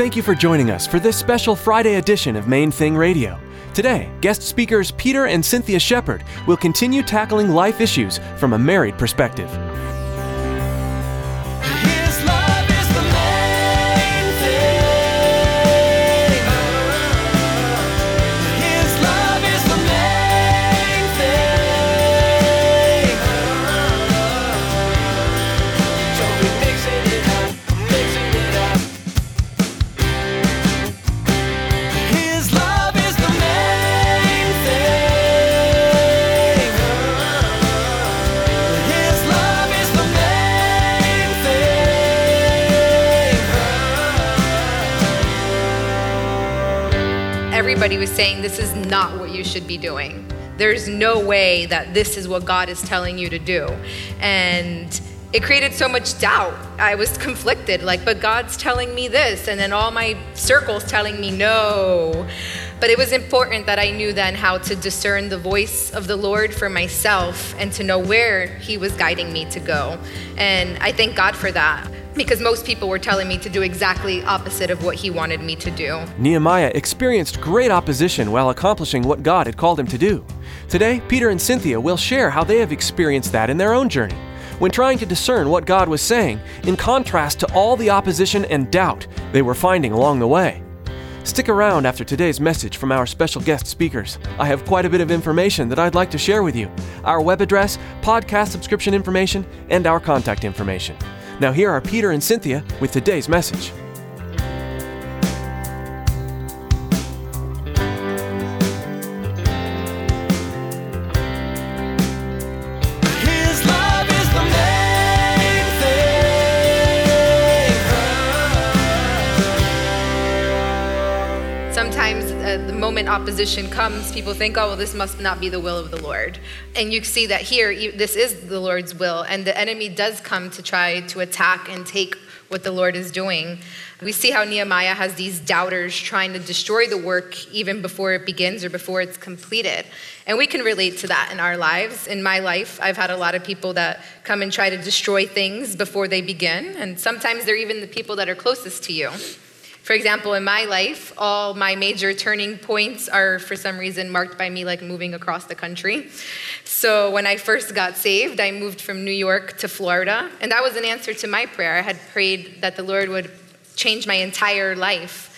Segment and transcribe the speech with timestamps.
[0.00, 3.38] Thank you for joining us for this special Friday edition of Main Thing Radio.
[3.74, 8.96] Today, guest speakers Peter and Cynthia Shepard will continue tackling life issues from a married
[8.96, 9.50] perspective.
[47.60, 50.26] Everybody was saying this is not what you should be doing.
[50.56, 53.66] There's no way that this is what God is telling you to do.
[54.18, 54.98] And
[55.34, 56.54] it created so much doubt.
[56.78, 61.20] I was conflicted, like, but God's telling me this, and then all my circles telling
[61.20, 62.26] me no.
[62.80, 66.16] But it was important that I knew then how to discern the voice of the
[66.16, 69.98] Lord for myself and to know where He was guiding me to go.
[70.38, 74.22] And I thank God for that because most people were telling me to do exactly
[74.24, 76.04] opposite of what He wanted me to do.
[76.18, 80.24] Nehemiah experienced great opposition while accomplishing what God had called him to do.
[80.68, 84.16] Today, Peter and Cynthia will share how they have experienced that in their own journey
[84.60, 88.70] when trying to discern what God was saying, in contrast to all the opposition and
[88.70, 90.62] doubt they were finding along the way.
[91.24, 94.18] Stick around after today's message from our special guest speakers.
[94.38, 96.70] I have quite a bit of information that I'd like to share with you
[97.04, 100.96] our web address, podcast subscription information, and our contact information.
[101.40, 103.72] Now, here are Peter and Cynthia with today's message.
[121.80, 125.58] Sometimes uh, the moment opposition comes, people think, oh, well, this must not be the
[125.58, 126.38] will of the Lord.
[126.76, 130.50] And you see that here, this is the Lord's will, and the enemy does come
[130.50, 132.16] to try to attack and take
[132.48, 133.60] what the Lord is doing.
[134.02, 138.26] We see how Nehemiah has these doubters trying to destroy the work even before it
[138.26, 139.86] begins or before it's completed.
[140.26, 142.06] And we can relate to that in our lives.
[142.06, 145.24] In my life, I've had a lot of people that come and try to destroy
[145.24, 149.08] things before they begin, and sometimes they're even the people that are closest to you.
[149.90, 154.38] For example, in my life, all my major turning points are for some reason marked
[154.38, 156.10] by me like moving across the country.
[156.62, 160.62] So when I first got saved, I moved from New York to Florida, and that
[160.62, 161.76] was an answer to my prayer.
[161.76, 163.32] I had prayed that the Lord would
[163.74, 165.29] change my entire life.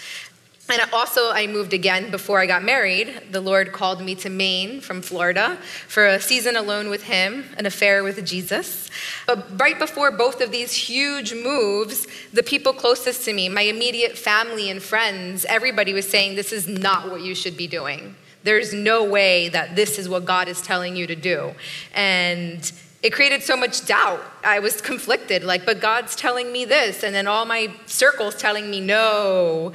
[0.68, 3.20] And also, I moved again before I got married.
[3.30, 5.58] The Lord called me to Maine from Florida
[5.88, 8.88] for a season alone with Him, an affair with Jesus.
[9.26, 14.16] But right before both of these huge moves, the people closest to me, my immediate
[14.16, 18.14] family and friends, everybody was saying, This is not what you should be doing.
[18.44, 21.52] There's no way that this is what God is telling you to do.
[21.94, 24.22] And it created so much doubt.
[24.44, 28.70] I was conflicted, like, but God's telling me this, and then all my circles telling
[28.70, 29.72] me no.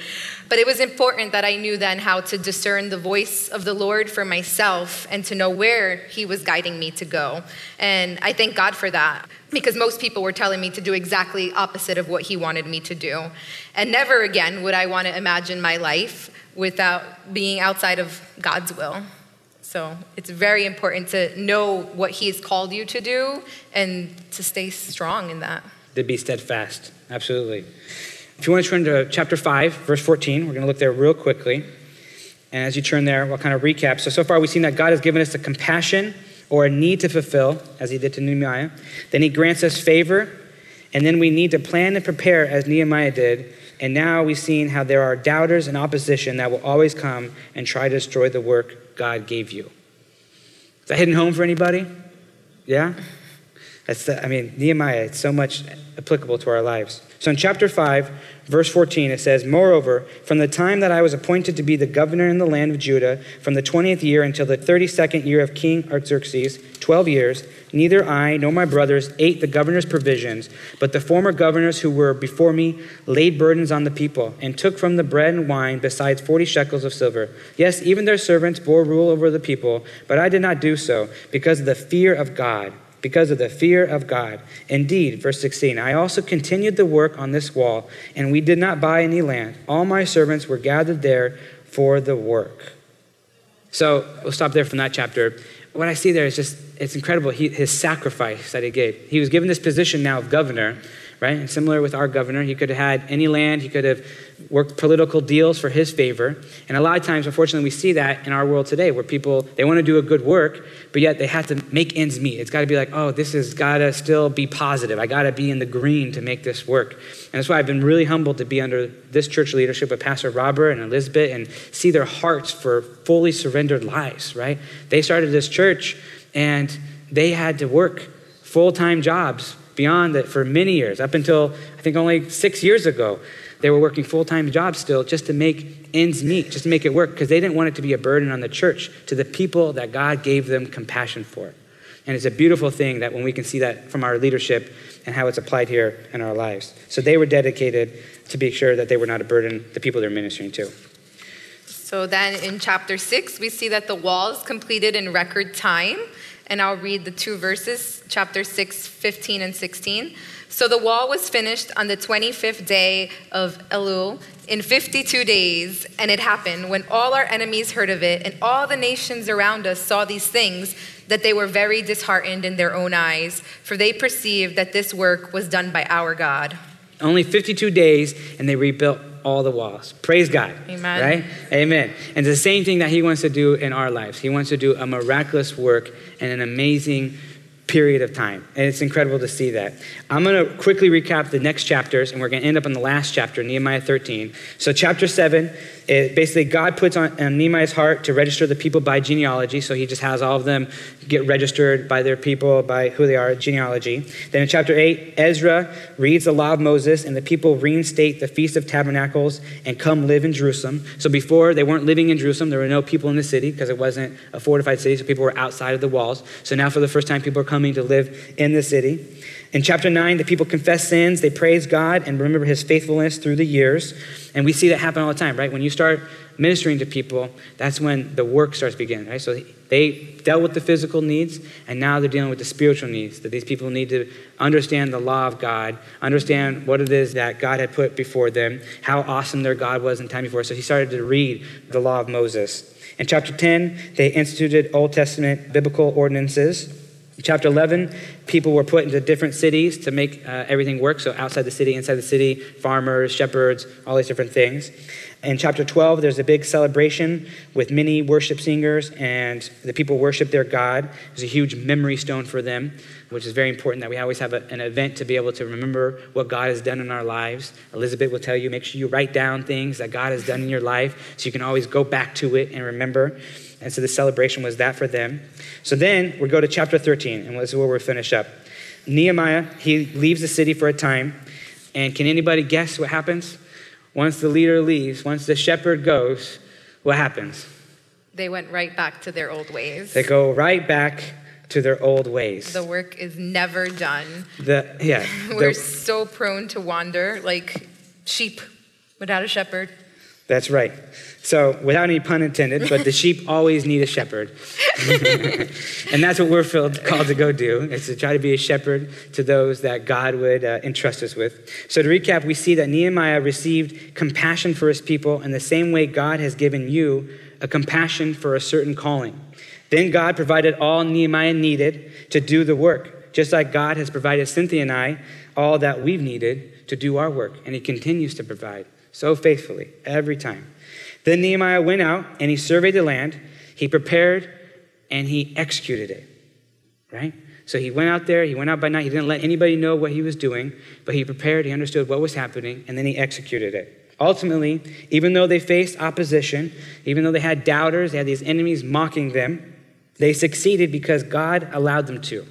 [0.47, 3.73] But it was important that I knew then how to discern the voice of the
[3.73, 7.43] Lord for myself and to know where He was guiding me to go.
[7.79, 11.51] And I thank God for that because most people were telling me to do exactly
[11.51, 13.29] opposite of what He wanted me to do.
[13.75, 18.75] And never again would I want to imagine my life without being outside of God's
[18.75, 19.03] will.
[19.67, 24.69] So it's very important to know what He's called you to do and to stay
[24.69, 25.61] strong in that.
[25.95, 26.94] to be steadfast.
[27.09, 27.66] Absolutely.
[28.38, 30.94] If you want to turn to chapter 5, verse 14, we're going to look there
[30.94, 31.66] real quickly.
[32.53, 34.00] And as you turn there, we'll kind of recap.
[34.00, 36.13] So, so far we've seen that God has given us a compassion
[36.49, 38.69] or a need to fulfill, as he did to Nehemiah.
[39.11, 40.31] Then he grants us favor.
[40.94, 43.53] And then we need to plan and prepare, as Nehemiah did.
[43.79, 47.67] And now we've seen how there are doubters and opposition that will always come and
[47.67, 49.69] try to destroy the work God gave you.
[50.81, 51.85] Is that hitting home for anybody?
[52.66, 52.93] Yeah?
[53.87, 55.63] That's the, I mean, Nehemiah, it's so much
[55.97, 57.01] applicable to our lives.
[57.19, 58.11] So in chapter 5,
[58.45, 61.87] verse 14, it says, Moreover, from the time that I was appointed to be the
[61.87, 65.55] governor in the land of Judah, from the 20th year until the 32nd year of
[65.55, 70.49] King Artaxerxes, 12 years, neither I nor my brothers ate the governor's provisions,
[70.81, 74.78] but the former governors who were before me laid burdens on the people, and took
[74.78, 77.29] from the bread and wine besides 40 shekels of silver.
[77.55, 81.07] Yes, even their servants bore rule over the people, but I did not do so,
[81.31, 84.40] because of the fear of God because of the fear of God.
[84.70, 88.82] Indeed, verse 16, I also continued the work on this wall, and we did not
[88.82, 89.55] buy any land.
[89.67, 92.73] All my servants were gathered there for the work.
[93.72, 95.40] So we'll stop there from that chapter.
[95.73, 97.32] What I see there is just, it's incredible.
[97.32, 98.96] He, his sacrifice that he gave.
[99.09, 100.78] He was given this position now of governor,
[101.19, 101.37] right?
[101.37, 104.05] And similar with our governor, he could have had any land, he could have
[104.49, 106.41] worked political deals for his favor.
[106.69, 109.41] And a lot of times, unfortunately, we see that in our world today where people,
[109.41, 112.40] they want to do a good work, but yet they have to make ends meet.
[112.40, 114.99] It's got to be like, oh, this has got to still be positive.
[114.99, 116.93] I got to be in the green to make this work.
[116.93, 120.29] And that's why I've been really humbled to be under this church leadership with Pastor
[120.29, 124.59] Robert and Elizabeth and see their hearts for fully surrendered lives, right?
[124.90, 125.97] They started this church
[126.35, 126.78] and
[127.11, 128.02] they had to work
[128.43, 132.85] full time jobs beyond that for many years, up until I think only six years
[132.85, 133.22] ago.
[133.59, 136.84] They were working full time jobs still just to make ends meet, just to make
[136.84, 139.16] it work, because they didn't want it to be a burden on the church, to
[139.16, 141.53] the people that God gave them compassion for.
[142.06, 144.74] And it's a beautiful thing that when we can see that from our leadership
[145.06, 146.74] and how it's applied here in our lives.
[146.88, 147.94] So they were dedicated
[148.29, 150.72] to be sure that they were not a burden the people they're ministering to.
[151.66, 155.97] So then in chapter 6, we see that the wall is completed in record time.
[156.47, 160.16] And I'll read the two verses, chapter 6, 15 and 16.
[160.49, 165.85] So the wall was finished on the 25th day of Elul in 52 days.
[165.99, 169.67] And it happened when all our enemies heard of it and all the nations around
[169.67, 170.76] us saw these things
[171.09, 175.34] that they were very disheartened in their own eyes, for they perceived that this work
[175.34, 176.58] was done by our God.
[177.00, 179.91] Only 52 days, and they rebuilt all the walls.
[179.91, 180.56] Praise God.
[180.70, 181.02] Amen.
[181.02, 181.26] Right?
[181.52, 181.91] Amen.
[182.16, 184.20] And the same thing that He wants to do in our lives.
[184.20, 187.18] He wants to do a miraculous work and an amazing
[187.67, 188.47] period of time.
[188.55, 189.73] And it's incredible to see that.
[190.09, 192.72] I'm going to quickly recap the next chapters, and we're going to end up in
[192.72, 194.34] the last chapter, Nehemiah 13.
[194.58, 195.52] So, chapter 7,
[195.87, 199.59] it, basically, God puts on, on Nehemiah's heart to register the people by genealogy.
[199.59, 200.69] So, he just has all of them
[201.09, 203.99] get registered by their people, by who they are, genealogy.
[204.31, 208.28] Then, in chapter 8, Ezra reads the law of Moses, and the people reinstate the
[208.29, 210.85] Feast of Tabernacles and come live in Jerusalem.
[210.99, 212.49] So, before, they weren't living in Jerusalem.
[212.49, 215.25] There were no people in the city because it wasn't a fortified city, so people
[215.25, 216.23] were outside of the walls.
[216.43, 219.23] So, now for the first time, people are coming to live in the city.
[219.53, 223.37] In chapter 9, the people confess sins, they praise God, and remember his faithfulness through
[223.37, 223.93] the years.
[224.35, 225.51] And we see that happen all the time, right?
[225.51, 226.01] When you start
[226.37, 229.21] ministering to people, that's when the work starts beginning, right?
[229.21, 229.39] So
[229.69, 233.21] they dealt with the physical needs, and now they're dealing with the spiritual needs.
[233.21, 237.39] That these people need to understand the law of God, understand what it is that
[237.39, 240.43] God had put before them, how awesome their God was in time before.
[240.43, 242.73] So he started to read the law of Moses.
[242.99, 246.83] In chapter 10, they instituted Old Testament biblical ordinances.
[247.23, 247.96] Chapter 11,
[248.28, 250.99] people were put into different cities to make uh, everything work.
[250.99, 254.69] So, outside the city, inside the city, farmers, shepherds, all these different things.
[255.23, 260.29] In chapter 12, there's a big celebration with many worship singers, and the people worship
[260.29, 260.91] their God.
[261.10, 262.77] There's a huge memory stone for them,
[263.10, 265.46] which is very important that we always have a, an event to be able to
[265.46, 267.51] remember what God has done in our lives.
[267.74, 270.50] Elizabeth will tell you make sure you write down things that God has done in
[270.50, 273.19] your life so you can always go back to it and remember.
[273.62, 275.21] And so the celebration was that for them.
[275.63, 278.27] So then we go to chapter 13, and this is where we'll finish up.
[278.86, 281.19] Nehemiah, he leaves the city for a time.
[281.74, 283.38] And can anybody guess what happens?
[283.93, 286.39] Once the leader leaves, once the shepherd goes,
[286.83, 287.48] what happens?
[288.13, 289.93] They went right back to their old ways.
[289.93, 291.03] They go right back
[291.50, 292.53] to their old ways.
[292.53, 294.25] The work is never done.
[294.39, 295.05] The, yeah.
[295.29, 297.67] We're the- so prone to wander like
[298.05, 298.41] sheep
[299.00, 299.69] without a shepherd.
[300.27, 300.74] That's right.
[301.24, 304.32] So, without any pun intended, but the sheep always need a shepherd.
[305.91, 308.38] and that's what we're filled, called to go do, is to try to be a
[308.38, 311.50] shepherd to those that God would uh, entrust us with.
[311.70, 315.72] So, to recap, we see that Nehemiah received compassion for his people in the same
[315.72, 317.10] way God has given you
[317.41, 319.19] a compassion for a certain calling.
[319.69, 324.27] Then God provided all Nehemiah needed to do the work, just like God has provided
[324.27, 325.00] Cynthia and I
[325.36, 327.46] all that we've needed to do our work.
[327.46, 328.65] And He continues to provide
[328.97, 330.51] so faithfully every time.
[331.03, 333.19] Then Nehemiah went out and he surveyed the land,
[333.55, 334.27] he prepared,
[334.89, 336.03] and he executed it.
[336.91, 337.13] Right?
[337.45, 339.75] So he went out there, he went out by night, he didn't let anybody know
[339.75, 340.51] what he was doing,
[340.83, 343.93] but he prepared, he understood what was happening, and then he executed it.
[343.99, 346.51] Ultimately, even though they faced opposition,
[346.83, 349.53] even though they had doubters, they had these enemies mocking them,
[349.99, 352.25] they succeeded because God allowed them to,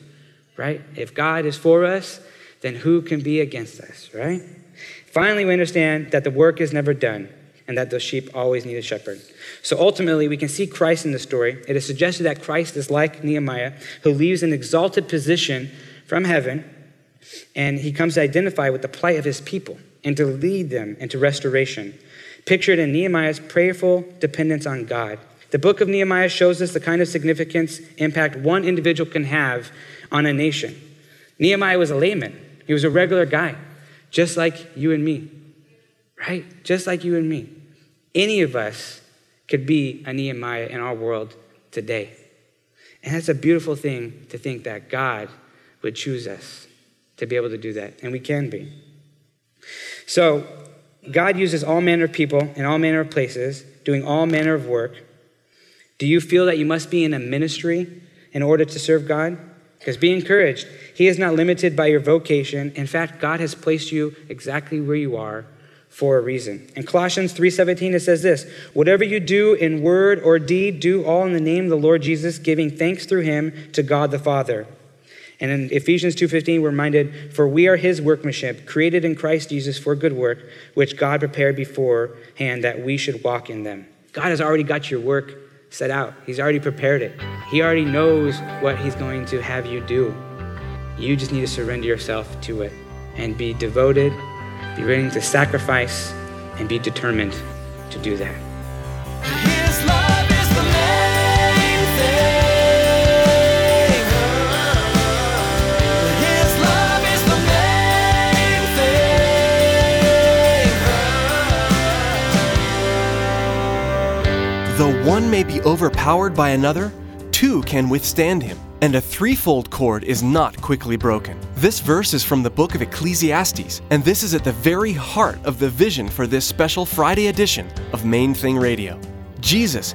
[0.56, 0.80] right?
[0.96, 2.18] If God is for us,
[2.61, 4.42] then who can be against us, right?
[5.16, 7.26] Finally, we understand that the work is never done
[7.66, 9.18] and that those sheep always need a shepherd.
[9.62, 11.64] So ultimately, we can see Christ in the story.
[11.66, 15.70] It is suggested that Christ is like Nehemiah, who leaves an exalted position
[16.06, 16.70] from heaven,
[17.54, 20.99] and he comes to identify with the plight of his people and to lead them
[21.00, 21.99] into restoration.
[22.44, 25.18] Pictured in Nehemiah's prayerful dependence on God.
[25.50, 29.70] The book of Nehemiah shows us the kind of significance, impact one individual can have
[30.12, 30.78] on a nation.
[31.38, 33.56] Nehemiah was a layman, he was a regular guy,
[34.11, 35.31] just like you and me,
[36.19, 36.45] right?
[36.65, 37.49] Just like you and me.
[38.15, 39.01] Any of us
[39.49, 41.35] could be a Nehemiah in our world
[41.71, 42.17] today.
[43.03, 45.29] And that's a beautiful thing to think that God
[45.83, 46.67] would choose us.
[47.17, 48.71] to be able to do that, and we can be.
[50.07, 50.47] So,
[51.11, 54.67] God uses all manner of people in all manner of places, doing all manner of
[54.67, 55.03] work.
[55.99, 59.39] Do you feel that you must be in a ministry in order to serve God?
[59.87, 60.66] Because be encouraged.
[60.97, 62.73] He is not limited by your vocation.
[62.75, 65.45] In fact, God has placed you exactly where you are
[65.88, 66.69] for a reason.
[66.75, 71.25] In Colossians 3:17 it says this, whatever you do in word or deed, do all
[71.25, 74.66] in the name of the Lord Jesus, giving thanks through him to God the Father.
[75.38, 79.78] And in Ephesians 2:15 we're reminded, for we are his workmanship, created in Christ Jesus
[79.78, 80.38] for good work,
[80.75, 83.87] which God prepared beforehand that we should walk in them.
[84.12, 85.37] God has already got your work
[85.71, 86.12] set out.
[86.26, 87.12] He's already prepared it.
[87.49, 90.12] He already knows what he's going to have you do.
[90.99, 92.73] You just need to surrender yourself to it
[93.15, 94.12] and be devoted,
[94.75, 96.12] be willing to sacrifice,
[96.59, 97.35] and be determined
[97.91, 98.35] to do that.
[99.23, 102.35] His love is the main thing.
[106.19, 108.62] His love is the main
[114.67, 114.76] thing.
[114.79, 116.91] Though one may be overpowered by another,
[117.37, 121.38] two can withstand him, and a threefold cord is not quickly broken.
[121.57, 125.38] This verse is from the book of Ecclesiastes, and this is at the very heart
[125.45, 128.99] of the vision for this special Friday edition of Main Thing Radio.
[129.40, 129.95] Jesus,